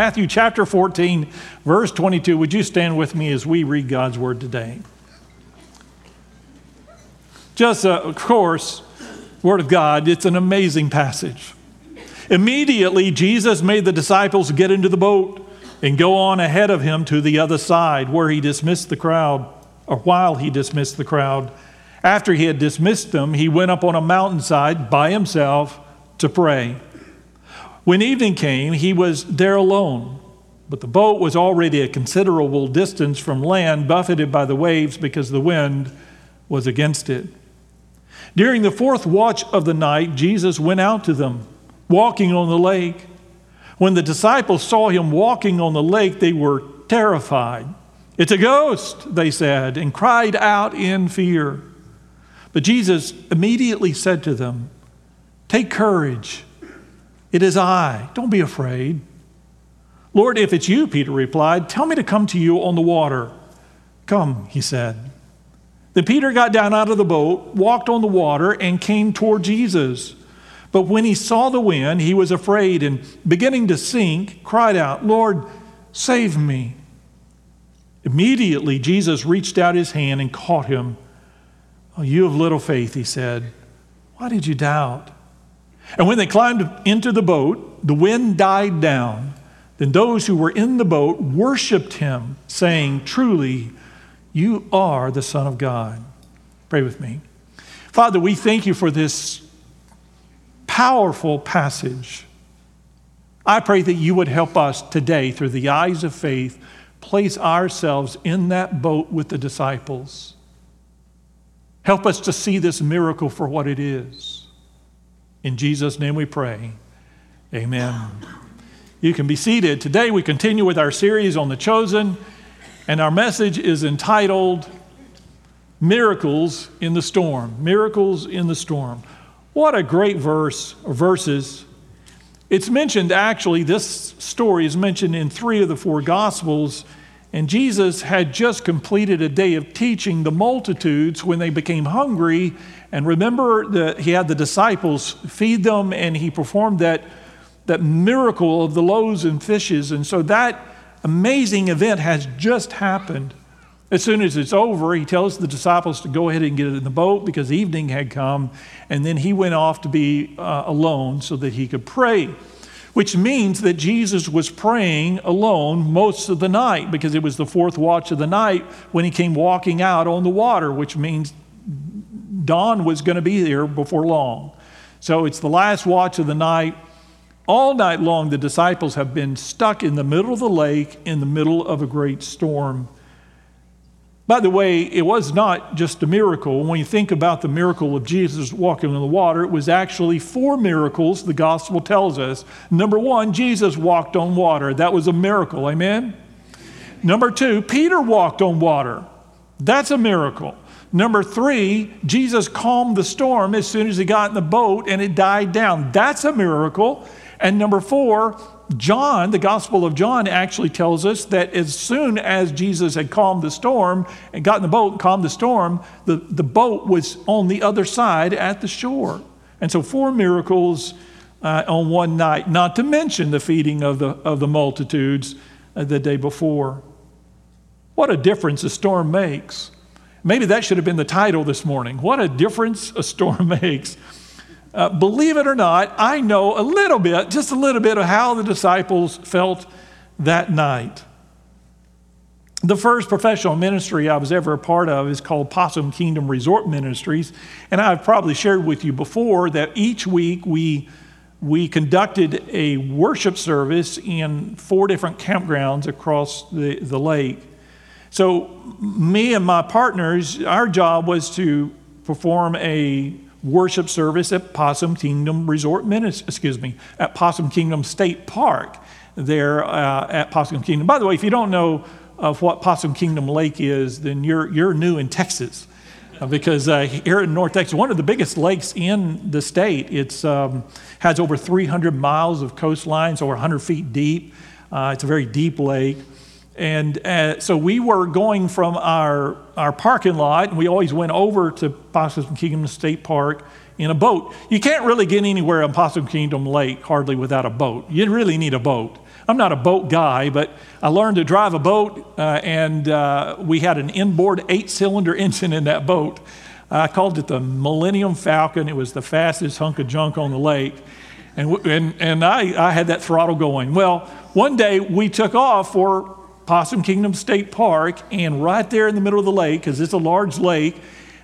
[0.00, 1.28] Matthew chapter 14,
[1.62, 2.38] verse 22.
[2.38, 4.78] Would you stand with me as we read God's word today?
[7.54, 8.80] Just, uh, of course,
[9.42, 11.52] Word of God, it's an amazing passage.
[12.30, 15.46] Immediately, Jesus made the disciples get into the boat
[15.82, 19.52] and go on ahead of him to the other side where he dismissed the crowd,
[19.86, 21.52] or while he dismissed the crowd.
[22.02, 25.78] After he had dismissed them, he went up on a mountainside by himself
[26.16, 26.76] to pray.
[27.90, 30.20] When evening came, he was there alone,
[30.68, 35.32] but the boat was already a considerable distance from land, buffeted by the waves because
[35.32, 35.90] the wind
[36.48, 37.26] was against it.
[38.36, 41.48] During the fourth watch of the night, Jesus went out to them,
[41.88, 43.06] walking on the lake.
[43.78, 47.66] When the disciples saw him walking on the lake, they were terrified.
[48.16, 51.60] It's a ghost, they said, and cried out in fear.
[52.52, 54.70] But Jesus immediately said to them,
[55.48, 56.44] Take courage.
[57.32, 58.10] It is I.
[58.14, 59.00] Don't be afraid.
[60.12, 63.30] Lord, if it's you, Peter replied, tell me to come to you on the water.
[64.06, 65.10] Come, he said.
[65.92, 69.44] Then Peter got down out of the boat, walked on the water, and came toward
[69.44, 70.14] Jesus.
[70.72, 75.04] But when he saw the wind, he was afraid and, beginning to sink, cried out,
[75.04, 75.44] Lord,
[75.92, 76.76] save me.
[78.04, 80.96] Immediately, Jesus reached out his hand and caught him.
[81.96, 83.52] Oh, you of little faith, he said,
[84.16, 85.10] why did you doubt?
[85.98, 89.34] And when they climbed into the boat, the wind died down.
[89.78, 93.70] Then those who were in the boat worshiped him, saying, Truly,
[94.32, 96.04] you are the Son of God.
[96.68, 97.20] Pray with me.
[97.92, 99.42] Father, we thank you for this
[100.66, 102.24] powerful passage.
[103.44, 106.62] I pray that you would help us today, through the eyes of faith,
[107.00, 110.34] place ourselves in that boat with the disciples.
[111.82, 114.39] Help us to see this miracle for what it is.
[115.42, 116.72] In Jesus' name we pray.
[117.54, 118.10] Amen.
[119.00, 119.80] You can be seated.
[119.80, 122.18] Today we continue with our series on the chosen.
[122.86, 124.68] And our message is entitled
[125.80, 127.56] Miracles in the Storm.
[127.64, 129.02] Miracles in the Storm.
[129.54, 131.64] What a great verse or verses.
[132.50, 136.84] It's mentioned actually, this story is mentioned in three of the four Gospels.
[137.32, 142.54] And Jesus had just completed a day of teaching the multitudes when they became hungry.
[142.90, 147.04] And remember that he had the disciples feed them and he performed that,
[147.66, 149.92] that miracle of the loaves and fishes.
[149.92, 150.66] And so that
[151.04, 153.34] amazing event has just happened.
[153.92, 156.84] As soon as it's over, he tells the disciples to go ahead and get in
[156.84, 158.50] the boat because evening had come,
[158.88, 162.28] and then he went off to be uh, alone so that he could pray.
[162.92, 167.46] Which means that Jesus was praying alone most of the night because it was the
[167.46, 171.32] fourth watch of the night when he came walking out on the water, which means
[172.44, 174.52] dawn was going to be there before long.
[174.98, 176.76] So it's the last watch of the night.
[177.46, 181.20] All night long, the disciples have been stuck in the middle of the lake in
[181.20, 182.88] the middle of a great storm.
[184.30, 186.62] By the way, it was not just a miracle.
[186.62, 190.20] When you think about the miracle of Jesus walking on the water, it was actually
[190.20, 192.44] four miracles, the gospel tells us.
[192.70, 194.72] Number one, Jesus walked on water.
[194.72, 195.68] That was a miracle.
[195.68, 196.16] Amen?
[197.02, 199.04] Number two, Peter walked on water.
[199.58, 200.54] That's a miracle.
[200.92, 205.02] Number three, Jesus calmed the storm as soon as he got in the boat and
[205.02, 205.90] it died down.
[205.90, 207.04] That's a miracle.
[207.40, 208.40] And number four,
[208.76, 213.42] John, the Gospel of John, actually tells us that as soon as Jesus had calmed
[213.42, 217.18] the storm and got in the boat and calmed the storm, the, the boat was
[217.26, 219.22] on the other side at the shore.
[219.60, 220.94] And so, four miracles
[221.42, 225.34] uh, on one night, not to mention the feeding of the, of the multitudes
[225.74, 226.82] uh, the day before.
[227.94, 229.70] What a difference a storm makes.
[230.22, 232.00] Maybe that should have been the title this morning.
[232.00, 233.96] What a difference a storm makes.
[234.72, 238.04] Uh, believe it or not, I know a little bit, just a little bit, of
[238.04, 239.66] how the disciples felt
[240.20, 241.04] that night.
[242.62, 246.68] The first professional ministry I was ever a part of is called Possum Kingdom Resort
[246.68, 247.32] Ministries.
[247.70, 250.88] And I've probably shared with you before that each week we,
[251.40, 257.40] we conducted a worship service in four different campgrounds across the, the lake.
[258.10, 261.72] So, me and my partners, our job was to
[262.04, 268.76] perform a worship service at Possum Kingdom Resort excuse me, at Possum Kingdom State Park
[269.14, 270.86] there uh, at Possum Kingdom.
[270.86, 271.84] By the way, if you don't know
[272.18, 275.66] of what Possum Kingdom Lake is, then you're, you're new in Texas.
[276.20, 279.90] Uh, because uh, here in North Texas, one of the biggest lakes in the state,
[279.90, 280.62] it um,
[280.98, 284.34] has over 300 miles of coastline, so over 100 feet deep.
[284.70, 285.96] Uh, it's a very deep lake.
[286.56, 291.12] And uh, so we were going from our, our parking lot, and we always went
[291.12, 293.44] over to Possum Kingdom State Park
[293.78, 294.34] in a boat.
[294.50, 297.88] You can't really get anywhere on Possum Kingdom Lake hardly without a boat.
[297.88, 298.98] You really need a boat.
[299.26, 300.50] I'm not a boat guy, but
[300.82, 305.14] I learned to drive a boat, uh, and uh, we had an inboard eight cylinder
[305.16, 306.20] engine in that boat.
[306.70, 308.68] I called it the Millennium Falcon.
[308.68, 310.74] It was the fastest hunk of junk on the lake.
[311.36, 313.74] And, and, and I, I had that throttle going.
[313.74, 314.00] Well,
[314.34, 316.19] one day we took off for
[316.50, 319.92] Possum Kingdom State Park, and right there in the middle of the lake, because it's
[319.92, 320.74] a large lake,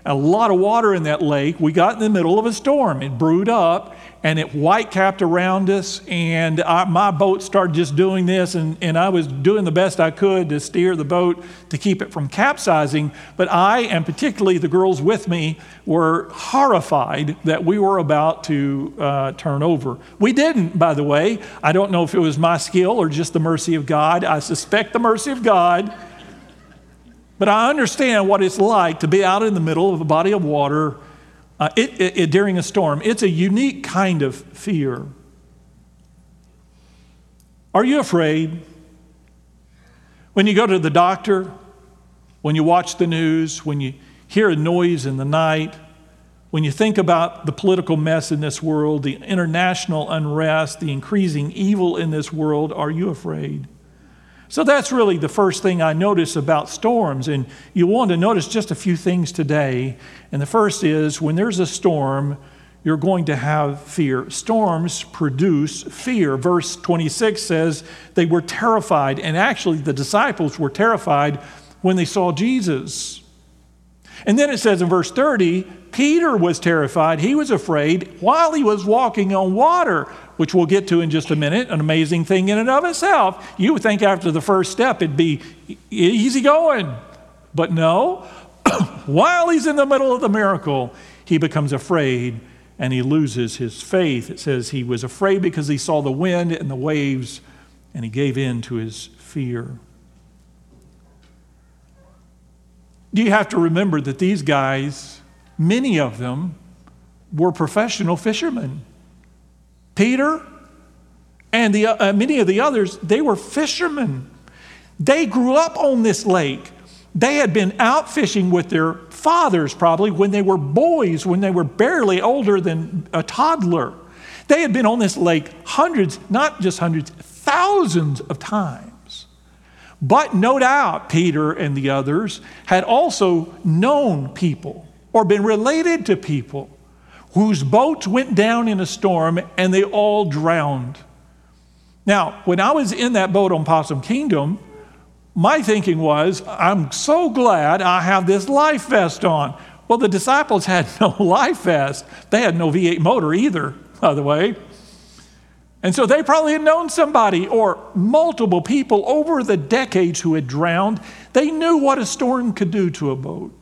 [0.04, 3.02] a lot of water in that lake, we got in the middle of a storm.
[3.02, 3.96] It brewed up,
[4.26, 6.00] and it white capped around us.
[6.08, 10.00] And I, my boat started just doing this, and, and I was doing the best
[10.00, 13.12] I could to steer the boat to keep it from capsizing.
[13.36, 18.92] But I, and particularly the girls with me, were horrified that we were about to
[18.98, 19.96] uh, turn over.
[20.18, 21.38] We didn't, by the way.
[21.62, 24.24] I don't know if it was my skill or just the mercy of God.
[24.24, 25.94] I suspect the mercy of God.
[27.38, 30.32] But I understand what it's like to be out in the middle of a body
[30.32, 30.96] of water
[31.58, 33.00] uh, it, it, it, during a storm.
[33.04, 35.06] It's a unique kind of fear.
[37.74, 38.62] Are you afraid?
[40.32, 41.50] When you go to the doctor,
[42.42, 43.94] when you watch the news, when you
[44.26, 45.74] hear a noise in the night,
[46.50, 51.52] when you think about the political mess in this world, the international unrest, the increasing
[51.52, 53.66] evil in this world, are you afraid?
[54.48, 57.28] So that's really the first thing I notice about storms.
[57.28, 59.96] And you want to notice just a few things today.
[60.30, 62.38] And the first is when there's a storm,
[62.84, 64.30] you're going to have fear.
[64.30, 66.36] Storms produce fear.
[66.36, 67.82] Verse 26 says
[68.14, 69.18] they were terrified.
[69.18, 71.36] And actually, the disciples were terrified
[71.82, 73.22] when they saw Jesus.
[74.24, 77.20] And then it says in verse 30, Peter was terrified.
[77.20, 81.30] He was afraid while he was walking on water which we'll get to in just
[81.30, 83.54] a minute, an amazing thing in and of itself.
[83.56, 85.40] You would think after the first step it'd be
[85.90, 86.94] easy going.
[87.54, 88.26] But no,
[89.06, 92.40] while he's in the middle of the miracle, he becomes afraid
[92.78, 94.30] and he loses his faith.
[94.30, 97.40] It says he was afraid because he saw the wind and the waves
[97.94, 99.78] and he gave in to his fear.
[103.05, 105.22] Do You have to remember that these guys,
[105.56, 106.54] many of them,
[107.32, 108.82] were professional fishermen.
[109.94, 110.44] Peter
[111.50, 114.30] and the, uh, many of the others, they were fishermen.
[115.00, 116.70] They grew up on this lake.
[117.14, 121.50] They had been out fishing with their fathers probably when they were boys, when they
[121.50, 123.94] were barely older than a toddler.
[124.48, 128.92] They had been on this lake hundreds, not just hundreds, thousands of times.
[130.06, 136.16] But no doubt Peter and the others had also known people or been related to
[136.16, 136.70] people
[137.32, 140.98] whose boats went down in a storm and they all drowned.
[142.06, 144.60] Now, when I was in that boat on Possum Kingdom,
[145.34, 149.60] my thinking was, I'm so glad I have this life vest on.
[149.88, 152.04] Well, the disciples had no life vest.
[152.30, 154.54] They had no V8 motor either, by the way.
[155.82, 160.46] And so they probably had known somebody or multiple people over the decades who had
[160.46, 161.00] drowned.
[161.32, 163.52] They knew what a storm could do to a boat.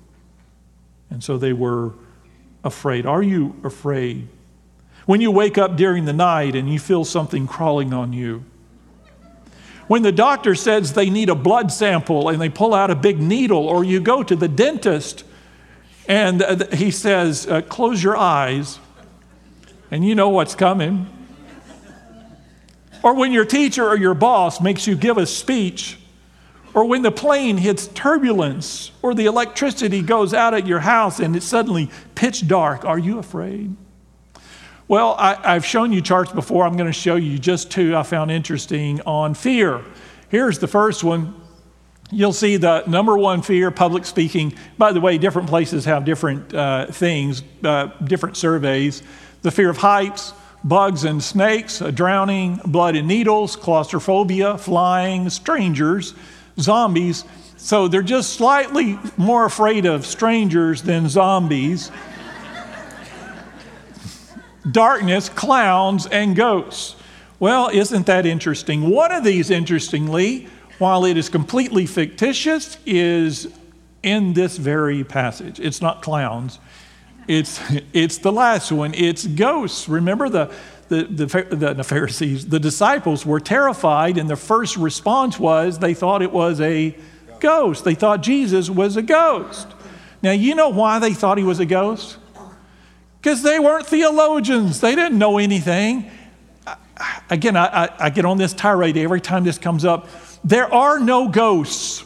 [1.10, 1.92] And so they were
[2.64, 3.06] afraid?
[3.06, 4.28] Are you afraid?
[5.06, 8.44] When you wake up during the night and you feel something crawling on you?
[9.86, 13.20] When the doctor says they need a blood sample and they pull out a big
[13.20, 15.24] needle, or you go to the dentist
[16.08, 18.78] and he says, uh, Close your eyes,
[19.90, 21.06] and you know what's coming.
[23.04, 25.98] Or when your teacher or your boss makes you give a speech
[26.74, 31.36] or when the plane hits turbulence, or the electricity goes out at your house and
[31.36, 33.76] it's suddenly pitch dark, are you afraid?
[34.88, 36.66] Well, I, have shown you charts before.
[36.66, 39.82] I'm going to show you just two I found interesting on fear.
[40.30, 41.40] Here's the first one.
[42.10, 44.52] You'll see the number one fear, public speaking.
[44.76, 49.02] By the way, different places have different uh, things, uh, different surveys.
[49.42, 50.34] The fear of heights,
[50.64, 56.14] bugs and snakes, drowning, blood and needles, claustrophobia, flying, strangers,
[56.58, 57.24] zombies.
[57.56, 61.90] So they're just slightly more afraid of strangers than zombies.
[64.70, 66.96] Darkness, clowns, and ghosts.
[67.38, 68.88] Well, isn't that interesting?
[68.88, 73.48] One of these, interestingly, while it is completely fictitious, is
[74.02, 75.60] in this very passage.
[75.60, 76.58] It's not clowns,
[77.26, 77.60] it's,
[77.92, 78.94] it's the last one.
[78.94, 79.88] It's ghosts.
[79.88, 80.54] Remember the,
[80.88, 86.22] the, the, the Pharisees, the disciples were terrified, and the first response was they thought
[86.22, 86.96] it was a
[87.40, 87.84] ghost.
[87.84, 89.68] They thought Jesus was a ghost.
[90.22, 92.18] Now, you know why they thought he was a ghost?
[93.20, 96.10] Because they weren't theologians, they didn't know anything.
[97.30, 100.08] Again, I, I, I get on this tirade every time this comes up.
[100.44, 102.04] there are no ghosts.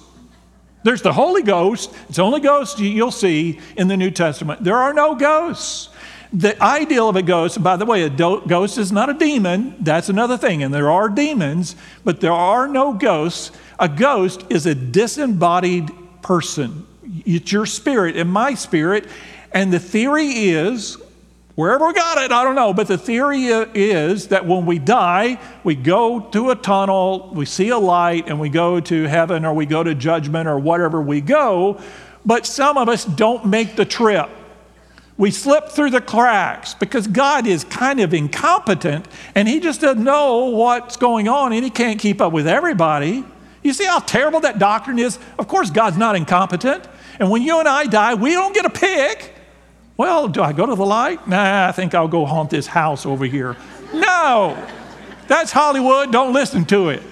[0.83, 1.93] There's the Holy Ghost.
[2.09, 4.63] It's the only ghost you'll see in the New Testament.
[4.63, 5.89] There are no ghosts.
[6.33, 9.77] The ideal of a ghost, by the way, a do- ghost is not a demon.
[9.81, 10.63] That's another thing.
[10.63, 13.51] And there are demons, but there are no ghosts.
[13.79, 15.91] A ghost is a disembodied
[16.23, 16.87] person.
[17.25, 19.07] It's your spirit and my spirit.
[19.53, 20.99] And the theory is
[21.59, 22.73] Wherever we got it, I don't know.
[22.73, 27.71] But the theory is that when we die, we go to a tunnel, we see
[27.71, 31.21] a light, and we go to heaven or we go to judgment or whatever we
[31.21, 31.81] go.
[32.25, 34.31] But some of us don't make the trip.
[35.17, 40.05] We slip through the cracks because God is kind of incompetent and He just doesn't
[40.05, 43.25] know what's going on and He can't keep up with everybody.
[43.65, 45.19] You see how terrible that doctrine is?
[45.41, 46.87] Of course, God's not incompetent.
[47.19, 49.35] And when you and I die, we don't get a pick.
[49.99, 51.27] Well, do I go to the light?
[51.27, 53.57] Nah, I think I'll go haunt this house over here.
[53.93, 54.57] No,
[55.27, 56.13] that's Hollywood.
[56.13, 57.03] Don't listen to it.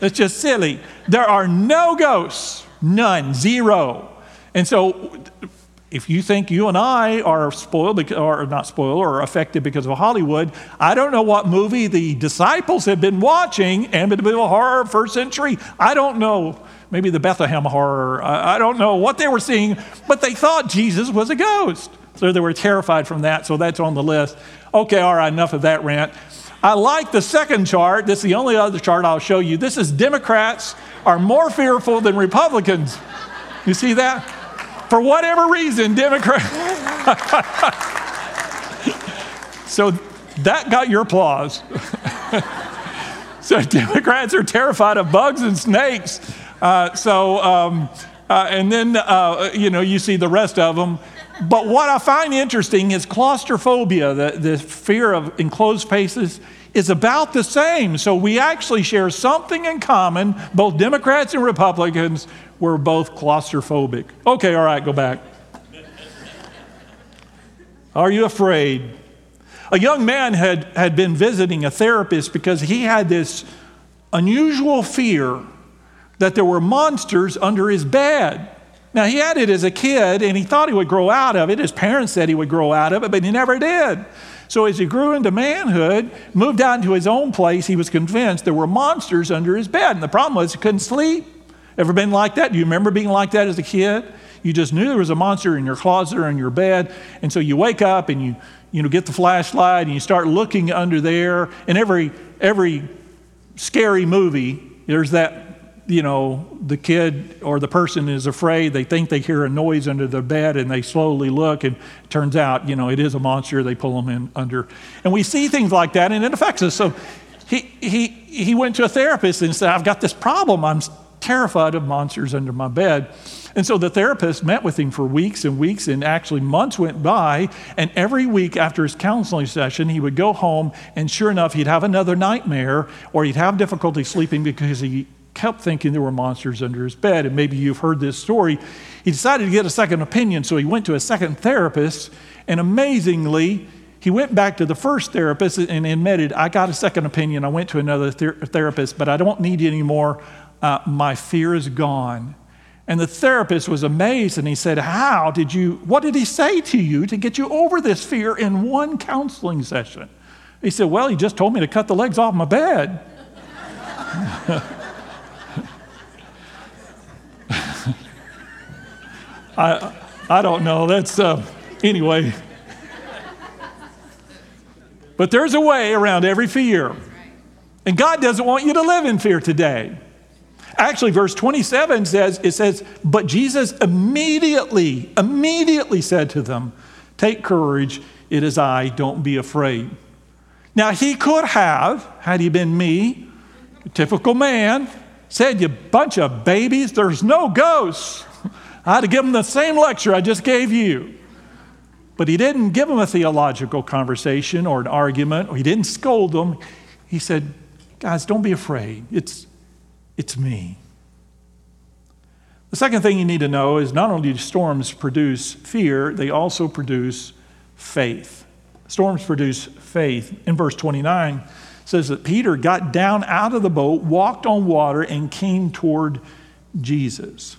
[0.00, 0.80] It's just silly.
[1.06, 4.10] There are no ghosts, none, zero.
[4.52, 5.22] And so,
[5.92, 9.96] if you think you and I are spoiled, or not spoiled, or affected because of
[9.96, 10.50] Hollywood,
[10.80, 15.56] I don't know what movie the disciples have been watching, Amityville Horror, first century.
[15.78, 16.60] I don't know.
[16.90, 18.24] Maybe the Bethlehem Horror.
[18.24, 19.76] I don't know what they were seeing,
[20.08, 21.92] but they thought Jesus was a ghost.
[22.16, 24.36] So they were terrified from that, so that's on the list.
[24.72, 26.12] Okay, all right, enough of that rant.
[26.62, 28.06] I like the second chart.
[28.06, 29.58] This is the only other chart I'll show you.
[29.58, 32.96] This is Democrats are more fearful than Republicans.
[33.66, 34.20] You see that?
[34.88, 36.48] For whatever reason, Democrats.
[39.66, 39.90] so
[40.40, 41.62] that got your applause.
[43.40, 46.20] so Democrats are terrified of bugs and snakes.
[46.62, 47.90] Uh, so, um,
[48.30, 50.98] uh, and then, uh, you know, you see the rest of them.
[51.40, 56.40] But what I find interesting is claustrophobia, the, the fear of enclosed spaces,
[56.74, 57.98] is about the same.
[57.98, 62.26] So we actually share something in common, both Democrats and Republicans.
[62.60, 64.06] We're both claustrophobic.
[64.26, 65.20] Okay, all right, go back.
[67.94, 68.90] Are you afraid?
[69.70, 73.44] A young man had, had been visiting a therapist because he had this
[74.12, 75.42] unusual fear
[76.18, 78.53] that there were monsters under his bed.
[78.94, 81.50] Now, he had it as a kid and he thought he would grow out of
[81.50, 81.58] it.
[81.58, 84.04] His parents said he would grow out of it, but he never did.
[84.46, 88.44] So, as he grew into manhood, moved out into his own place, he was convinced
[88.44, 89.96] there were monsters under his bed.
[89.96, 91.26] And the problem was he couldn't sleep.
[91.76, 92.52] Ever been like that?
[92.52, 94.04] Do you remember being like that as a kid?
[94.44, 96.94] You just knew there was a monster in your closet or in your bed.
[97.22, 98.36] And so you wake up and you,
[98.70, 101.48] you know, get the flashlight and you start looking under there.
[101.66, 102.88] And every, every
[103.56, 105.53] scary movie, there's that
[105.86, 108.72] you know, the kid or the person is afraid.
[108.72, 111.76] They think they hear a noise under their bed and they slowly look, and
[112.08, 113.62] turns out, you know, it is a monster.
[113.62, 114.66] They pull them in under.
[115.04, 116.74] And we see things like that, and it affects us.
[116.74, 116.94] So
[117.48, 120.64] he, he, he went to a therapist and said, I've got this problem.
[120.64, 120.80] I'm
[121.20, 123.08] terrified of monsters under my bed.
[123.56, 127.02] And so the therapist met with him for weeks and weeks, and actually months went
[127.02, 127.48] by.
[127.76, 131.66] And every week after his counseling session, he would go home, and sure enough, he'd
[131.66, 136.62] have another nightmare, or he'd have difficulty sleeping because he kept thinking there were monsters
[136.62, 137.26] under his bed.
[137.26, 138.58] And maybe you've heard this story.
[139.04, 142.10] He decided to get a second opinion, so he went to a second therapist.
[142.48, 143.68] And amazingly,
[144.00, 147.44] he went back to the first therapist and admitted, I got a second opinion.
[147.44, 150.22] I went to another ther- therapist, but I don't need it anymore.
[150.62, 152.34] Uh, my fear is gone.
[152.86, 156.60] And the therapist was amazed and he said, How did you, what did he say
[156.60, 160.10] to you to get you over this fear in one counseling session?
[160.60, 163.00] He said, Well, he just told me to cut the legs off my bed.
[169.56, 169.94] I,
[170.28, 170.86] I don't know.
[170.86, 171.44] That's, uh,
[171.82, 172.32] anyway.
[175.16, 176.94] But there's a way around every fear.
[177.86, 179.96] And God doesn't want you to live in fear today.
[180.76, 186.72] Actually, verse 27 says, it says, but Jesus immediately, immediately said to them,
[187.16, 189.90] Take courage, it is I, don't be afraid.
[190.74, 193.28] Now, he could have, had he been me,
[193.92, 194.88] typical man,
[195.28, 198.24] said, You bunch of babies, there's no ghosts.
[198.86, 201.14] I had to give him the same lecture I just gave you.
[202.16, 206.58] But he didn't give them a theological conversation or an argument, he didn't scold them.
[207.06, 207.54] He said,
[207.98, 209.06] Guys, don't be afraid.
[209.10, 209.46] It's,
[210.16, 210.78] it's me.
[212.70, 216.28] The second thing you need to know is not only do storms produce fear, they
[216.28, 217.32] also produce
[217.76, 218.44] faith.
[218.88, 220.36] Storms produce faith.
[220.46, 221.42] In verse 29,
[221.84, 226.20] says that Peter got down out of the boat, walked on water, and came toward
[226.80, 227.56] Jesus.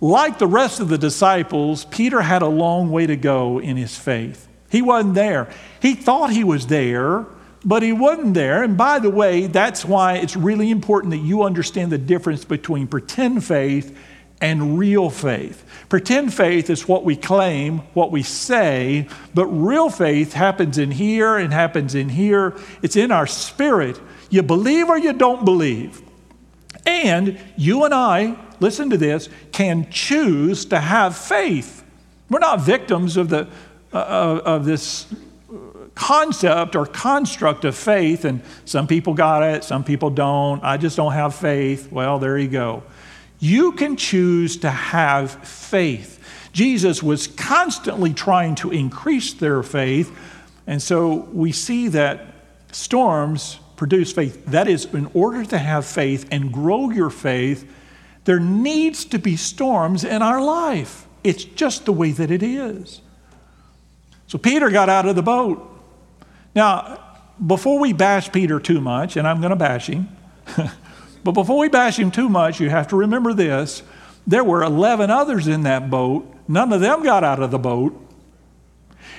[0.00, 3.96] Like the rest of the disciples, Peter had a long way to go in his
[3.96, 4.48] faith.
[4.70, 5.50] He wasn't there.
[5.80, 7.26] He thought he was there,
[7.64, 8.62] but he wasn't there.
[8.62, 12.86] And by the way, that's why it's really important that you understand the difference between
[12.86, 13.96] pretend faith
[14.40, 15.64] and real faith.
[15.88, 21.36] Pretend faith is what we claim, what we say, but real faith happens in here
[21.36, 22.54] and happens in here.
[22.82, 24.00] It's in our spirit.
[24.30, 26.02] You believe or you don't believe.
[26.86, 31.84] And you and I, listen to this, can choose to have faith.
[32.30, 33.48] We're not victims of, the,
[33.92, 35.06] uh, of this
[35.94, 40.62] concept or construct of faith, and some people got it, some people don't.
[40.62, 41.90] I just don't have faith.
[41.90, 42.82] Well, there you go.
[43.40, 46.14] You can choose to have faith.
[46.52, 50.16] Jesus was constantly trying to increase their faith,
[50.66, 52.26] and so we see that
[52.72, 54.44] storms produce faith.
[54.46, 57.70] That is, in order to have faith and grow your faith,
[58.24, 61.06] there needs to be storms in our life.
[61.24, 63.00] It's just the way that it is.
[64.26, 65.64] So Peter got out of the boat.
[66.54, 67.04] Now,
[67.44, 70.08] before we bash Peter too much, and I'm going to bash him,
[71.24, 73.82] but before we bash him too much, you have to remember this.
[74.26, 76.34] There were 11 others in that boat.
[76.46, 78.07] None of them got out of the boat.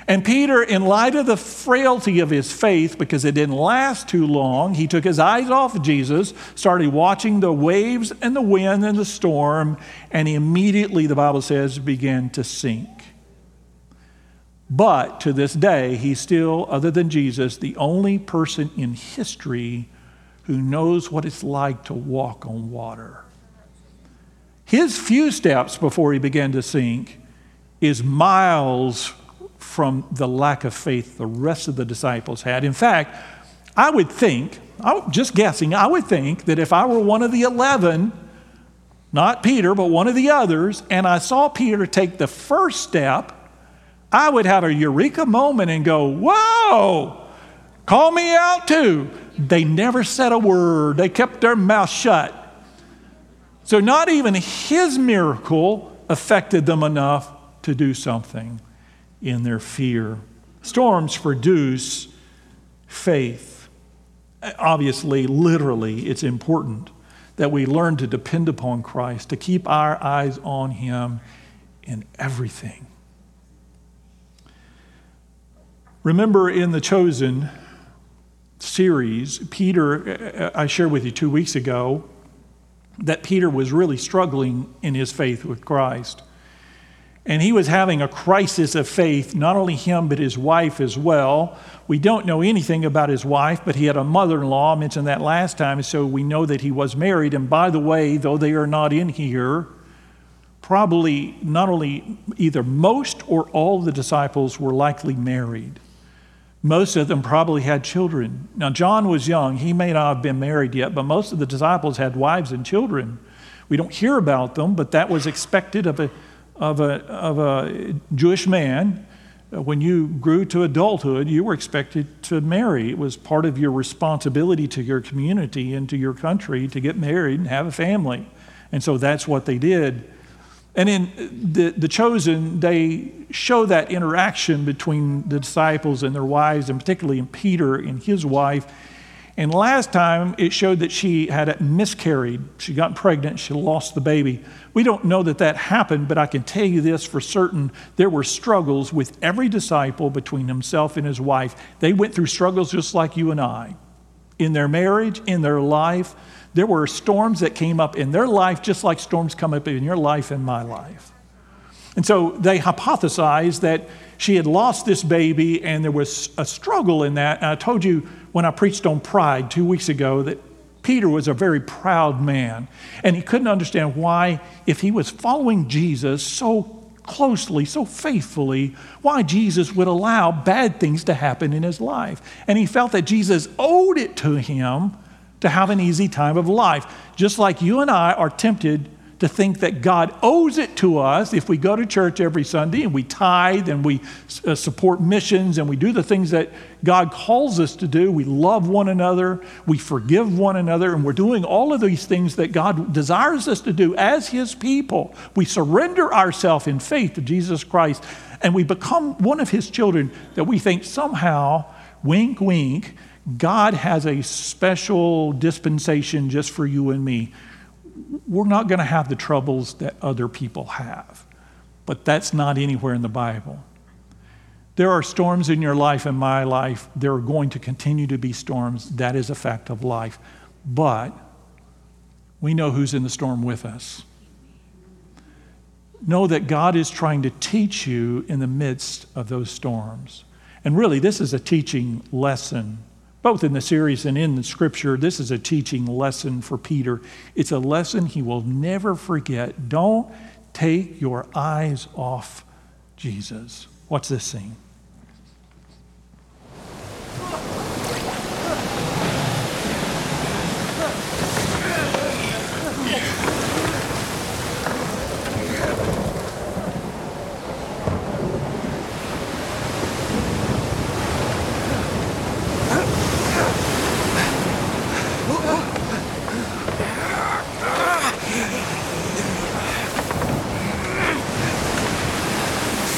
[0.07, 4.25] And Peter, in light of the frailty of his faith, because it didn't last too
[4.25, 8.83] long, he took his eyes off of Jesus, started watching the waves and the wind
[8.83, 9.77] and the storm,
[10.11, 12.89] and he immediately, the Bible says, began to sink.
[14.69, 19.89] But to this day, he's still, other than Jesus, the only person in history
[20.43, 23.23] who knows what it's like to walk on water.
[24.65, 27.19] His few steps before he began to sink
[27.81, 29.13] is miles
[29.59, 32.63] from the lack of faith the rest of the disciples had.
[32.63, 33.15] In fact,
[33.75, 37.31] I would think, I'm just guessing, I would think that if I were one of
[37.31, 38.11] the 11,
[39.11, 43.35] not Peter, but one of the others, and I saw Peter take the first step,
[44.11, 47.27] I would have a eureka moment and go, Whoa,
[47.85, 49.09] call me out too.
[49.37, 52.35] They never said a word, they kept their mouth shut.
[53.63, 58.59] So, not even his miracle affected them enough to do something
[59.21, 60.19] in their fear.
[60.61, 62.07] Storms produce
[62.87, 63.69] faith.
[64.57, 66.89] Obviously, literally, it's important
[67.35, 71.21] that we learn to depend upon Christ, to keep our eyes on Him
[71.83, 72.87] in everything.
[76.03, 77.49] Remember in the Chosen,
[78.59, 82.03] series, Peter, I shared with you two weeks ago
[82.99, 86.21] that Peter was really struggling in his faith with Christ.
[87.25, 90.97] And he was having a crisis of faith, not only him, but his wife as
[90.97, 91.57] well.
[91.87, 94.75] We don't know anything about his wife, but he had a mother in law.
[94.75, 97.33] I mentioned that last time, so we know that he was married.
[97.33, 99.67] And by the way, though they are not in here,
[100.61, 105.79] probably not only either most or all the disciples were likely married.
[106.61, 108.49] Most of them probably had children.
[108.55, 109.57] Now, John was young.
[109.57, 112.65] He may not have been married yet, but most of the disciples had wives and
[112.65, 113.17] children.
[113.69, 116.11] We don't hear about them, but that was expected of a,
[116.59, 119.05] of a, of a Jewish man.
[119.51, 122.89] Uh, when you grew to adulthood, you were expected to marry.
[122.89, 126.97] It was part of your responsibility to your community and to your country to get
[126.97, 128.27] married and have a family.
[128.71, 130.07] And so that's what they did.
[130.75, 131.11] And in
[131.53, 137.19] the, the chosen, they show that interaction between the disciples and their wives, and particularly
[137.19, 138.71] in Peter and his wife.
[139.39, 142.41] And last time it showed that she had miscarried.
[142.57, 144.43] She got pregnant, she lost the baby.
[144.73, 147.71] We don't know that that happened, but I can tell you this for certain.
[147.95, 151.55] There were struggles with every disciple between himself and his wife.
[151.79, 153.77] They went through struggles just like you and I
[154.37, 156.15] in their marriage, in their life.
[156.53, 159.85] There were storms that came up in their life, just like storms come up in
[159.85, 161.13] your life and my life.
[161.99, 167.03] And so they hypothesized that she had lost this baby and there was a struggle
[167.03, 167.39] in that.
[167.39, 170.37] And I told you when I preached on pride two weeks ago that
[170.81, 172.69] Peter was a very proud man.
[173.03, 179.21] And he couldn't understand why, if he was following Jesus so closely, so faithfully, why
[179.21, 182.21] Jesus would allow bad things to happen in his life.
[182.47, 184.95] And he felt that Jesus owed it to him
[185.41, 186.85] to have an easy time of life.
[187.17, 191.33] Just like you and I are tempted to think that God owes it to us
[191.33, 194.01] if we go to church every Sunday and we tithe and we
[194.45, 196.49] uh, support missions and we do the things that
[196.83, 198.11] God calls us to do.
[198.11, 202.37] We love one another, we forgive one another, and we're doing all of these things
[202.37, 205.13] that God desires us to do as His people.
[205.35, 208.03] We surrender ourselves in faith to Jesus Christ
[208.41, 211.65] and we become one of His children that we think somehow,
[212.03, 212.95] wink, wink,
[213.37, 217.33] God has a special dispensation just for you and me.
[218.27, 221.25] We're not going to have the troubles that other people have.
[221.85, 223.63] But that's not anywhere in the Bible.
[224.75, 226.87] There are storms in your life and my life.
[226.95, 228.91] There are going to continue to be storms.
[228.91, 230.19] That is a fact of life.
[230.65, 231.11] But
[232.39, 234.03] we know who's in the storm with us.
[236.05, 240.23] Know that God is trying to teach you in the midst of those storms.
[240.63, 242.77] And really, this is a teaching lesson,
[243.21, 244.97] both in the series and in the scripture.
[244.97, 247.01] This is a teaching lesson for Peter.
[247.35, 249.69] It's a lesson he will never forget.
[249.69, 250.11] Don't
[250.53, 252.45] take your eyes off
[252.95, 253.67] Jesus.
[253.87, 254.55] What's this scene?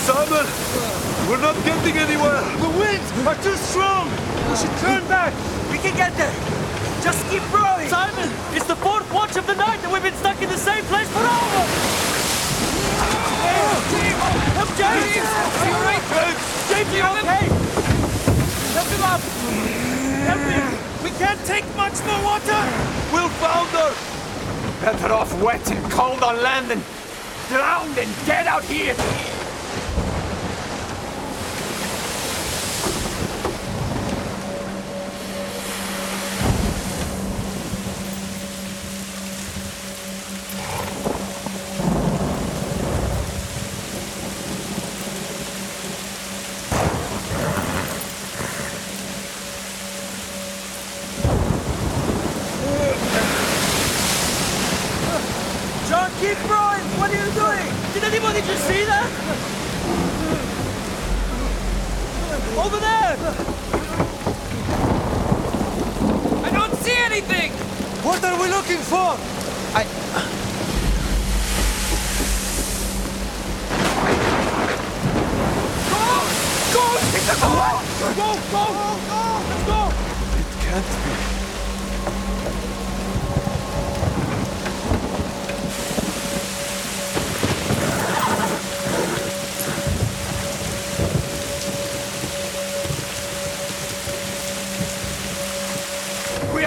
[0.02, 0.46] Simon!
[1.30, 2.42] We're not getting anywhere!
[2.58, 4.10] The winds are too strong!
[4.50, 5.32] We should turn back!
[5.72, 6.34] We can get there!
[7.04, 7.88] Just keep rowing!
[7.88, 8.30] Simon!
[8.52, 11.08] It's the fourth watch of the night and we've been stuck in the same place
[11.10, 11.70] for hours!
[14.58, 15.22] Help James!
[15.22, 16.04] Are you alright?
[16.68, 17.46] James, are you okay?
[18.74, 19.19] Help him up!
[19.19, 21.04] Help him!
[21.04, 22.60] We can't take much more water!
[23.12, 23.89] We'll founder!
[24.82, 26.82] Better off wet and cold on land than
[27.50, 28.95] drowned and dead out here.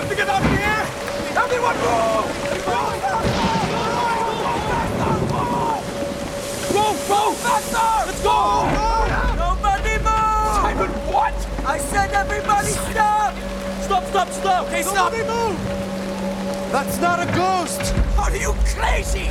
[0.05, 0.85] Have to get out of here.
[1.40, 2.29] Everyone move!
[6.73, 7.33] Go, go!
[7.40, 8.07] Faster!
[8.07, 8.67] Let's go!
[9.37, 10.53] Nobody move!
[10.61, 11.35] Simon, what?
[11.67, 13.35] I said everybody stop!
[13.81, 14.67] Stop, stop, stop!
[14.67, 15.12] Okay, stop!
[15.12, 15.59] Nobody move!
[16.71, 17.95] That's not a ghost!
[18.19, 19.31] Are you crazy?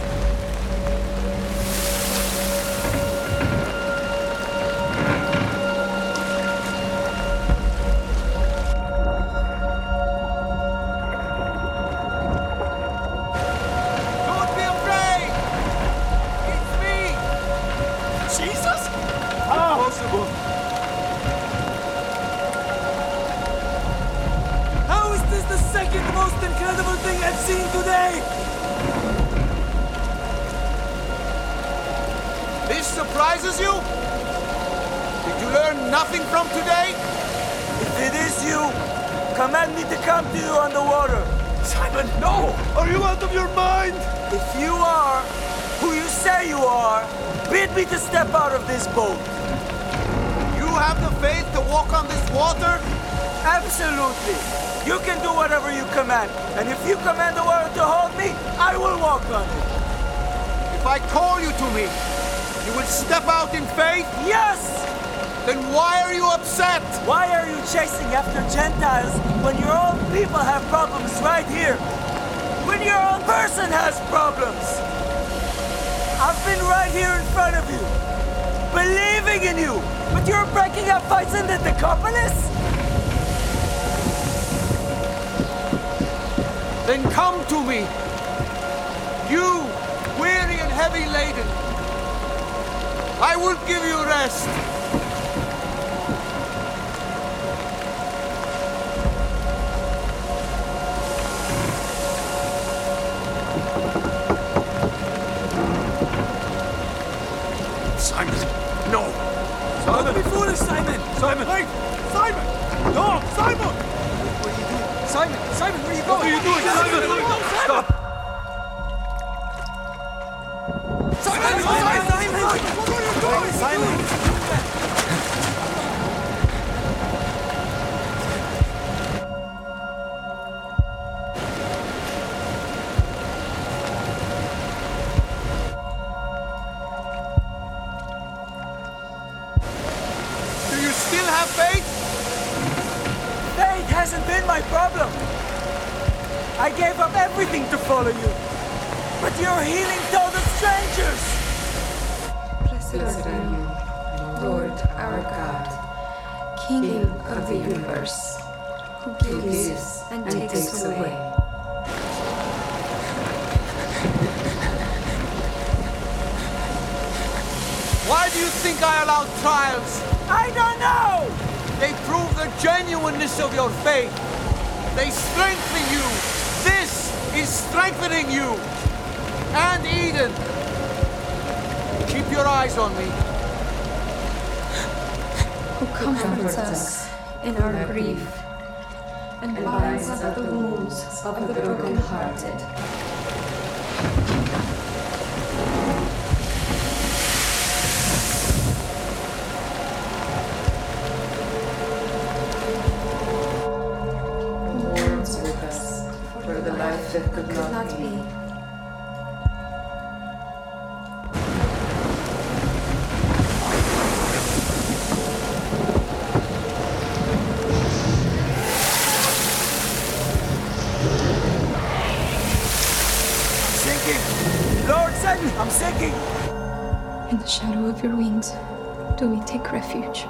[27.44, 28.24] Seen today?
[32.72, 33.74] This surprises you?
[35.28, 36.96] Did you learn nothing from today?
[37.84, 38.62] If it is you,
[39.36, 41.20] command me to come to you on the water.
[41.66, 42.56] Simon, no!
[42.78, 43.96] Are you out of your mind?
[44.32, 45.20] If you are
[45.82, 47.04] who you say you are,
[47.52, 49.20] bid me to step out of this boat.
[50.56, 52.80] You have the faith to walk on this water?
[53.44, 54.40] Absolutely.
[54.88, 56.32] You can do whatever you command.
[56.56, 59.68] And if you command the water to hold me, I will walk on it.
[60.80, 61.92] If I call you to me,
[62.64, 64.08] you will step out in faith?
[64.24, 64.84] Yes!
[65.46, 66.82] Then why are you upset?
[67.04, 69.12] Why are you chasing after Gentiles
[69.44, 71.76] when your own people have problems right here?
[72.64, 74.64] When your own person has problems?
[76.24, 77.84] I've been right here in front of you,
[78.72, 79.84] believing in you,
[80.16, 82.63] but you're breaking up fights in the Decapolis?
[86.86, 87.80] Then come to me,
[89.32, 89.64] you
[90.20, 91.48] weary and heavy laden.
[93.22, 94.44] I will give you rest.
[107.98, 108.36] Simon,
[108.92, 109.10] no!
[109.86, 111.00] Don't be foolish, Simon!
[111.16, 111.48] Simon!
[111.48, 111.93] Wait!
[115.64, 116.20] Simon, Simon, where are you going?
[116.20, 117.44] What are you doing, Simon?
[117.64, 117.86] Stop!
[121.24, 121.56] Simon!
[121.64, 122.04] Simon!
[122.10, 122.42] Simon!
[122.76, 123.54] What are you doing?
[123.54, 124.33] Simon!
[169.44, 170.02] Trials?
[170.30, 171.28] I don't know!
[171.84, 174.14] They prove the genuineness of your faith.
[174.96, 176.06] They strengthen you.
[176.64, 178.56] This is strengthening you.
[179.68, 180.32] And Eden.
[182.08, 183.12] Keep your eyes on me.
[185.80, 187.10] who comforts us
[187.44, 188.26] in our grief
[189.42, 193.03] and binds up the wounds of the brokenhearted.
[207.14, 208.10] The life that could not be.
[223.78, 224.88] Sinking!
[224.88, 225.52] Lord, send!
[225.60, 226.14] I'm sinking!
[227.30, 228.54] In the shadow of your wings
[229.18, 230.26] do we take refuge.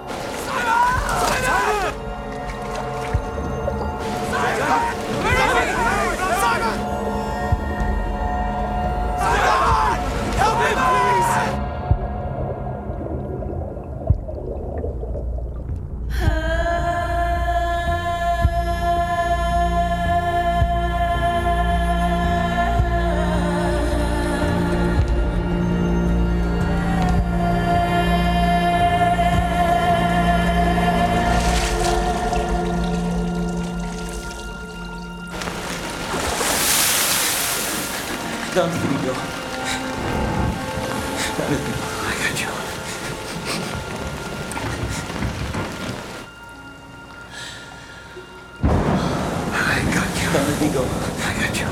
[50.73, 50.81] Go.
[50.81, 51.67] I got you.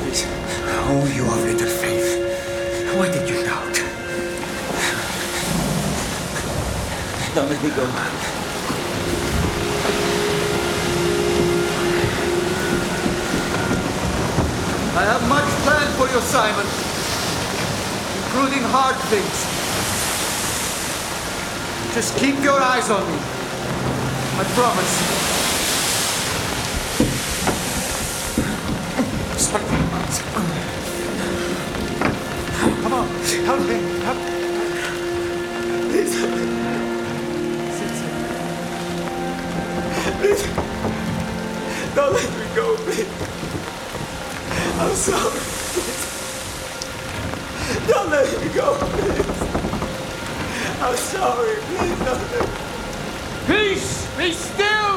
[0.00, 0.24] Please.
[0.88, 2.08] Oh, you have little faith.
[2.96, 3.76] Why did you doubt?
[7.34, 7.84] Don't let me go.
[14.96, 16.66] I have much planned for you, Simon,
[18.24, 19.38] including hard things.
[21.94, 23.18] Just keep your eyes on me.
[24.40, 25.39] I promise.
[32.90, 33.08] Come on,
[33.46, 33.76] help me.
[34.02, 34.22] Help me.
[35.90, 36.12] Please.
[37.76, 38.12] Sit, sit.
[40.18, 40.42] Please.
[41.94, 43.10] Don't let me go, please.
[44.80, 45.40] I'm sorry.
[45.70, 46.02] Please.
[47.86, 49.30] Don't let me go, please.
[50.82, 51.56] I'm sorry.
[51.60, 52.54] Please don't let me
[53.46, 54.08] Peace!
[54.18, 54.89] Be still!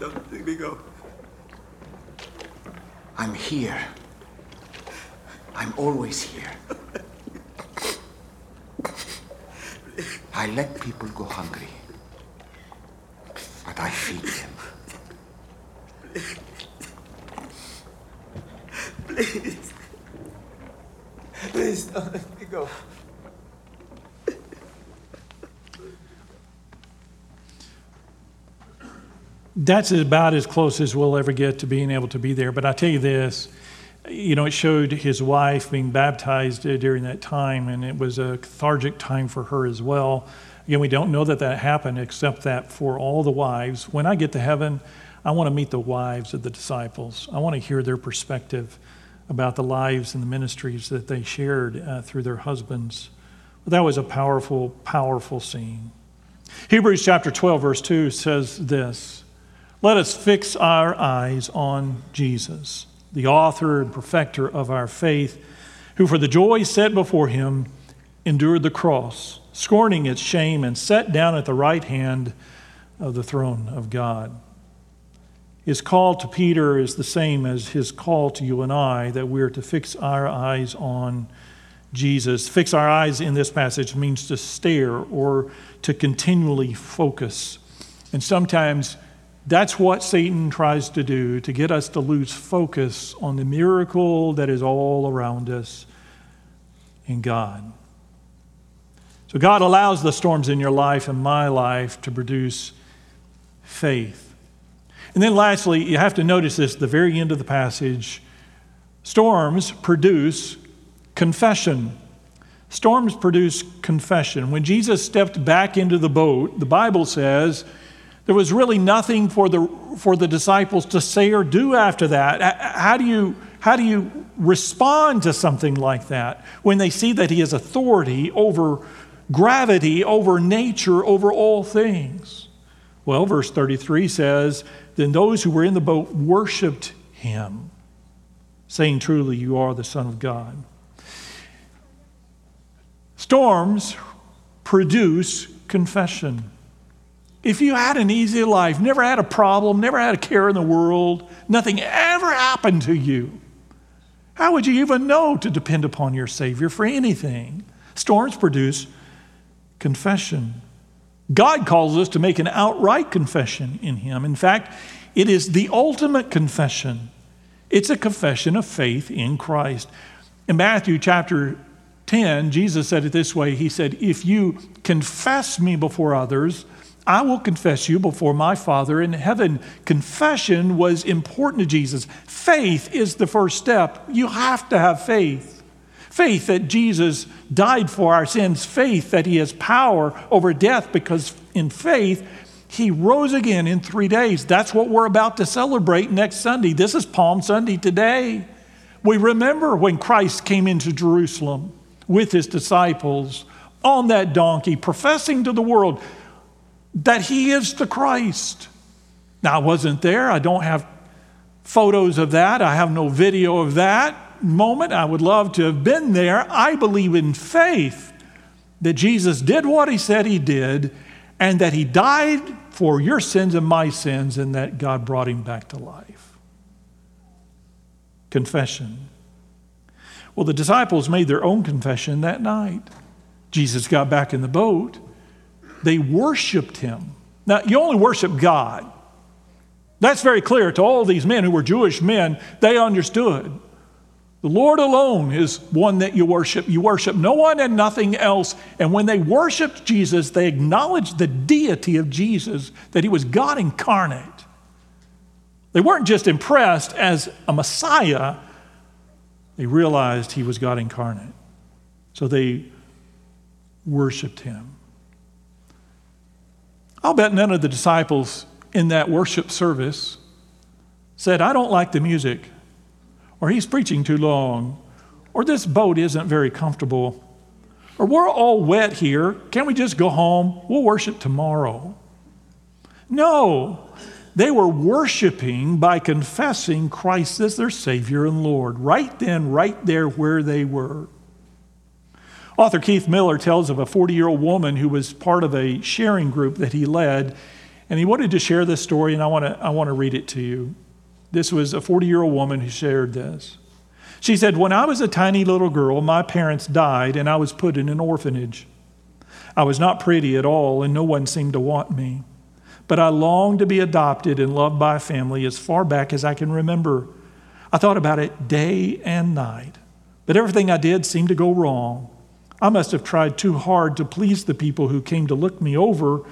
[0.00, 0.78] Don't let me go.
[3.16, 3.78] I'm here.
[5.54, 6.50] I'm always here.
[10.34, 11.68] I let people go hungry.
[13.64, 14.50] But I feed them.
[19.06, 19.72] Please.
[21.52, 22.68] Please don't let me go.
[29.64, 32.50] That's about as close as we'll ever get to being able to be there.
[32.50, 33.46] But I tell you this,
[34.08, 38.18] you know, it showed his wife being baptized uh, during that time, and it was
[38.18, 40.26] a cathartic time for her as well.
[40.66, 44.16] Again, we don't know that that happened, except that for all the wives, when I
[44.16, 44.80] get to heaven,
[45.24, 47.28] I want to meet the wives of the disciples.
[47.32, 48.80] I want to hear their perspective
[49.28, 53.10] about the lives and the ministries that they shared uh, through their husbands.
[53.62, 55.92] But that was a powerful, powerful scene.
[56.68, 59.22] Hebrews chapter 12, verse 2 says this
[59.82, 65.44] Let us fix our eyes on Jesus, the author and perfecter of our faith,
[65.96, 67.66] who for the joy set before him
[68.24, 72.32] endured the cross, scorning its shame, and sat down at the right hand
[73.00, 74.40] of the throne of God.
[75.64, 79.26] His call to Peter is the same as his call to you and I, that
[79.26, 81.26] we're to fix our eyes on
[81.92, 82.48] Jesus.
[82.48, 85.50] Fix our eyes in this passage means to stare or
[85.82, 87.58] to continually focus.
[88.12, 88.96] And sometimes
[89.46, 94.34] that's what Satan tries to do to get us to lose focus on the miracle
[94.34, 95.86] that is all around us
[97.06, 97.72] in God.
[99.28, 102.72] So God allows the storms in your life and my life to produce
[103.62, 104.34] faith.
[105.14, 108.22] And then lastly, you have to notice this the very end of the passage.
[109.02, 110.56] Storms produce
[111.14, 111.98] confession.
[112.68, 114.50] Storms produce confession.
[114.50, 117.64] When Jesus stepped back into the boat, the Bible says
[118.26, 119.66] there was really nothing for the,
[119.98, 122.60] for the disciples to say or do after that.
[122.60, 127.30] How do, you, how do you respond to something like that when they see that
[127.30, 128.86] he has authority over
[129.30, 132.48] gravity, over nature, over all things?
[133.04, 134.62] Well, verse 33 says,
[134.94, 137.70] Then those who were in the boat worshiped him,
[138.68, 140.62] saying, Truly, you are the Son of God.
[143.16, 143.96] Storms
[144.62, 146.50] produce confession.
[147.42, 150.54] If you had an easy life, never had a problem, never had a care in
[150.54, 153.40] the world, nothing ever happened to you,
[154.34, 157.64] how would you even know to depend upon your Savior for anything?
[157.94, 158.86] Storms produce
[159.78, 160.62] confession.
[161.32, 164.24] God calls us to make an outright confession in Him.
[164.24, 164.72] In fact,
[165.14, 167.10] it is the ultimate confession.
[167.70, 169.88] It's a confession of faith in Christ.
[170.48, 171.58] In Matthew chapter
[172.06, 176.64] 10, Jesus said it this way He said, If you confess me before others,
[177.06, 179.60] I will confess you before my Father in heaven.
[179.84, 182.04] Confession was important to Jesus.
[182.26, 184.04] Faith is the first step.
[184.08, 185.62] You have to have faith.
[186.10, 191.34] Faith that Jesus died for our sins, faith that he has power over death because
[191.54, 192.26] in faith
[192.68, 194.46] he rose again in three days.
[194.46, 196.72] That's what we're about to celebrate next Sunday.
[196.72, 198.46] This is Palm Sunday today.
[199.02, 201.72] We remember when Christ came into Jerusalem
[202.06, 203.44] with his disciples
[203.84, 206.00] on that donkey, professing to the world,
[206.94, 208.68] that he is the Christ.
[209.42, 210.30] Now, I wasn't there.
[210.30, 210.86] I don't have
[211.64, 212.62] photos of that.
[212.62, 214.92] I have no video of that moment.
[214.92, 216.46] I would love to have been there.
[216.50, 218.12] I believe in faith
[218.80, 220.94] that Jesus did what he said he did
[221.38, 225.42] and that he died for your sins and my sins and that God brought him
[225.42, 226.36] back to life.
[228.30, 229.08] Confession.
[230.34, 232.82] Well, the disciples made their own confession that night.
[233.50, 234.98] Jesus got back in the boat
[235.82, 237.14] they worshiped him.
[237.46, 238.90] Now, you only worship God.
[240.00, 242.40] That's very clear to all these men who were Jewish men.
[242.60, 243.52] They understood.
[244.42, 246.68] The Lord alone is one that you worship.
[246.68, 248.56] You worship no one and nothing else.
[248.80, 253.58] And when they worshiped Jesus, they acknowledged the deity of Jesus, that he was God
[253.58, 254.26] incarnate.
[255.72, 258.36] They weren't just impressed as a Messiah,
[259.56, 261.32] they realized he was God incarnate.
[262.14, 262.64] So they
[263.86, 264.71] worshiped him.
[267.04, 270.18] I'll bet none of the disciples in that worship service
[271.16, 272.40] said, I don't like the music,
[273.40, 274.82] or he's preaching too long,
[275.34, 277.22] or this boat isn't very comfortable,
[277.98, 279.34] or we're all wet here.
[279.50, 280.62] Can't we just go home?
[280.68, 281.96] We'll worship tomorrow.
[283.08, 283.90] No,
[284.34, 290.08] they were worshiping by confessing Christ as their Savior and Lord, right then, right there
[290.08, 291.08] where they were.
[292.58, 295.80] Author Keith Miller tells of a 40 year old woman who was part of a
[295.80, 297.34] sharing group that he led,
[297.88, 300.14] and he wanted to share this story, and I want to, I want to read
[300.14, 300.74] it to you.
[301.30, 303.56] This was a 40 year old woman who shared this.
[304.20, 307.52] She said, When I was a tiny little girl, my parents died, and I was
[307.52, 308.66] put in an orphanage.
[309.56, 312.22] I was not pretty at all, and no one seemed to want me.
[312.86, 316.24] But I longed to be adopted and loved by a family as far back as
[316.24, 317.08] I can remember.
[317.72, 319.78] I thought about it day and night,
[320.26, 322.11] but everything I did seemed to go wrong.
[322.62, 325.76] I must have tried too hard to please the people who came to look me
[325.76, 326.22] over,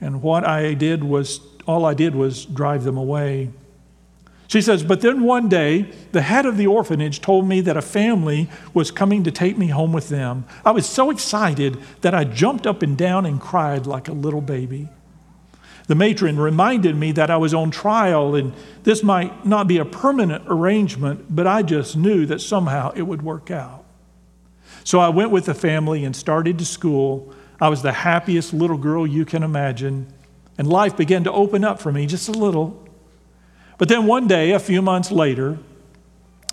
[0.00, 3.50] and what I did was, all I did was drive them away.
[4.46, 7.82] She says, But then one day, the head of the orphanage told me that a
[7.82, 10.44] family was coming to take me home with them.
[10.64, 14.40] I was so excited that I jumped up and down and cried like a little
[14.40, 14.88] baby.
[15.88, 18.52] The matron reminded me that I was on trial and
[18.84, 23.22] this might not be a permanent arrangement, but I just knew that somehow it would
[23.22, 23.81] work out.
[24.84, 27.32] So I went with the family and started to school.
[27.60, 30.12] I was the happiest little girl you can imagine,
[30.58, 32.86] and life began to open up for me just a little.
[33.78, 35.58] But then one day, a few months later,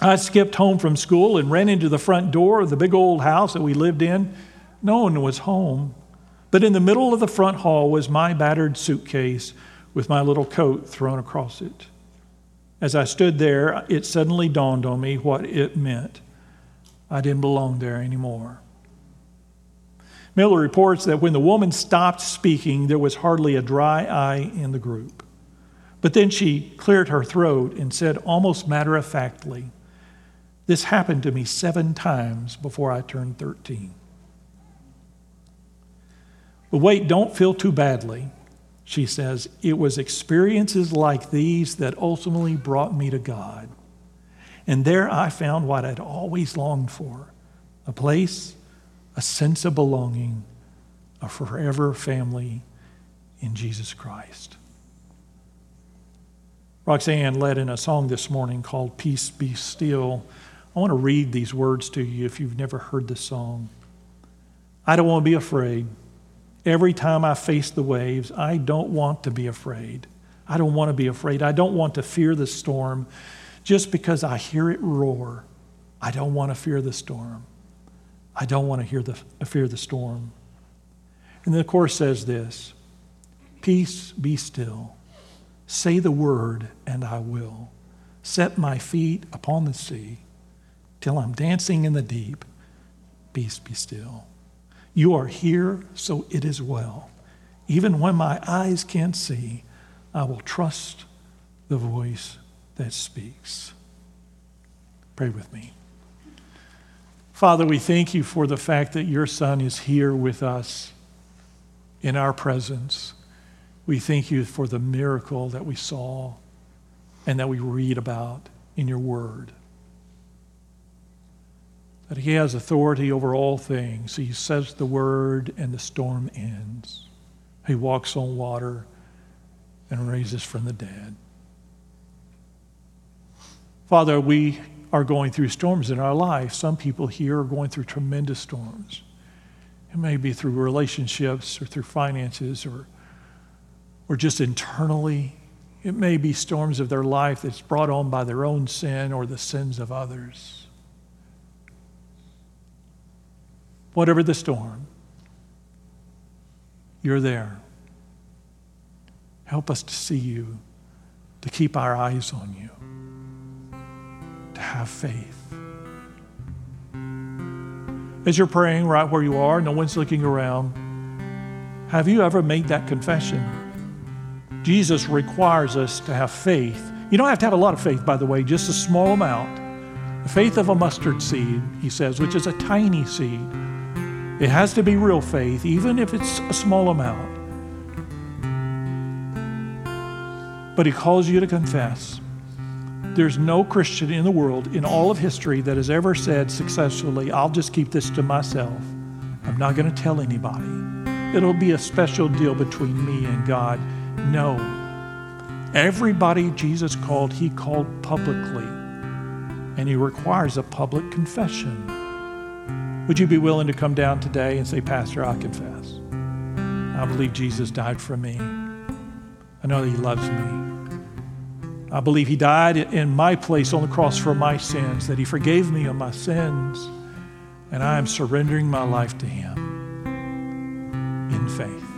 [0.01, 3.21] I skipped home from school and ran into the front door of the big old
[3.21, 4.33] house that we lived in.
[4.81, 5.93] No one was home.
[6.51, 9.53] But in the middle of the front hall was my battered suitcase
[9.93, 11.87] with my little coat thrown across it.
[12.81, 16.21] As I stood there, it suddenly dawned on me what it meant.
[17.09, 18.61] I didn't belong there anymore.
[20.35, 24.71] Miller reports that when the woman stopped speaking, there was hardly a dry eye in
[24.71, 25.23] the group.
[26.01, 29.71] But then she cleared her throat and said almost matter of factly,
[30.65, 33.93] This happened to me seven times before I turned 13.
[36.71, 38.31] But wait, don't feel too badly.
[38.83, 43.69] She says, It was experiences like these that ultimately brought me to God.
[44.69, 47.33] And there I found what I'd always longed for
[47.87, 48.53] a place,
[49.15, 50.43] a sense of belonging,
[51.23, 52.61] a forever family
[53.39, 54.57] in Jesus Christ.
[56.85, 60.23] Roxanne led in a song this morning called Peace Be Still.
[60.75, 63.69] I want to read these words to you if you've never heard the song.
[64.85, 65.87] I don't want to be afraid.
[66.63, 70.05] Every time I face the waves, I don't want to be afraid.
[70.47, 71.41] I don't want to be afraid.
[71.41, 73.07] I don't want to fear the storm
[73.69, 75.45] just because I hear it roar.
[76.01, 77.45] I don't want to fear the storm.
[78.35, 79.13] I don't want to hear the,
[79.45, 80.31] fear the storm.
[81.45, 82.73] And then the chorus says this
[83.61, 84.95] Peace be still.
[85.67, 87.69] Say the word, and I will.
[88.23, 90.17] Set my feet upon the sea
[90.99, 92.45] till I'm dancing in the deep.
[93.33, 94.25] Peace be still.
[94.95, 97.11] You are here, so it is well.
[97.67, 99.63] Even when my eyes can't see,
[100.11, 101.05] I will trust
[101.67, 102.39] the voice
[102.79, 103.73] that speaks.
[105.17, 105.73] Pray with me.
[107.33, 110.93] Father, we thank you for the fact that your Son is here with us
[112.01, 113.13] in our presence.
[113.85, 116.35] We thank you for the miracle that we saw
[117.27, 119.51] and that we read about in your word.
[122.07, 124.15] That he has authority over all things.
[124.15, 127.03] He says the word and the storm ends.
[127.67, 128.85] He walks on water
[129.89, 131.17] and raises from the dead.
[133.89, 134.59] Father, we
[134.93, 136.53] are going through storms in our life.
[136.53, 139.01] Some people here are going through tremendous storms.
[139.91, 142.85] It may be through relationships or through finances or
[144.07, 145.35] or just internally.
[145.81, 149.25] It may be storms of their life that's brought on by their own sin or
[149.25, 150.67] the sins of others.
[153.95, 154.85] Whatever the storm,
[157.01, 157.59] you're there.
[159.45, 160.59] Help us to see you,
[161.41, 162.69] to keep our eyes on you,
[164.59, 165.53] to have faith.
[168.25, 170.73] As you're praying right where you are, no one's looking around,
[171.89, 173.41] have you ever made that confession?
[174.61, 176.91] Jesus requires us to have faith.
[177.09, 179.13] You don't have to have a lot of faith, by the way, just a small
[179.13, 179.55] amount.
[180.23, 183.39] The faith of a mustard seed, he says, which is a tiny seed.
[184.41, 187.37] It has to be real faith, even if it's a small amount.
[190.75, 192.19] But he calls you to confess.
[193.19, 197.33] There's no Christian in the world, in all of history, that has ever said successfully,
[197.33, 198.81] I'll just keep this to myself.
[199.43, 201.35] I'm not going to tell anybody.
[201.35, 203.77] It'll be a special deal between me and God.
[204.31, 204.55] No.
[205.73, 208.63] Everybody Jesus called, he called publicly.
[208.63, 213.05] And he requires a public confession.
[213.09, 215.99] Would you be willing to come down today and say, Pastor, I confess.
[216.97, 218.37] I believe Jesus died for me.
[218.39, 220.68] I know that he loves me.
[221.91, 225.25] I believe he died in my place on the cross for my sins, that he
[225.25, 226.87] forgave me of my sins,
[227.71, 229.57] and I am surrendering my life to him
[231.31, 231.89] in faith.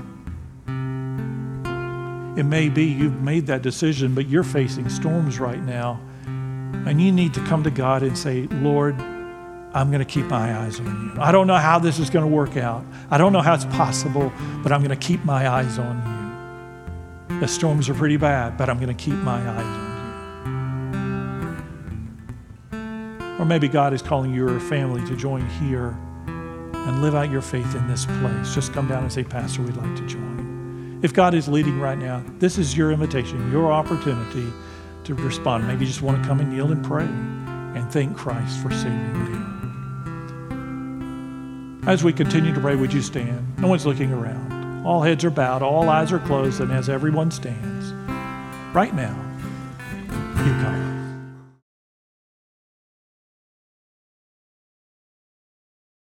[2.37, 5.99] It may be you've made that decision, but you're facing storms right now.
[6.85, 8.95] And you need to come to God and say, Lord,
[9.73, 11.21] I'm going to keep my eyes on you.
[11.21, 12.85] I don't know how this is going to work out.
[13.09, 14.31] I don't know how it's possible,
[14.63, 15.97] but I'm going to keep my eyes on
[17.29, 17.39] you.
[17.39, 19.80] The storms are pretty bad, but I'm going to keep my eyes on
[23.41, 27.73] Or maybe God is calling your family to join here and live out your faith
[27.75, 28.53] in this place.
[28.53, 30.99] Just come down and say, Pastor, we'd like to join.
[31.01, 34.53] If God is leading right now, this is your invitation, your opportunity
[35.05, 35.67] to respond.
[35.67, 39.15] Maybe you just want to come and kneel and pray and thank Christ for saving
[41.81, 41.89] you.
[41.89, 43.57] As we continue to pray, would you stand?
[43.57, 44.85] No one's looking around.
[44.85, 47.91] All heads are bowed, all eyes are closed, and as everyone stands,
[48.75, 49.17] right now,
[50.45, 50.90] you come.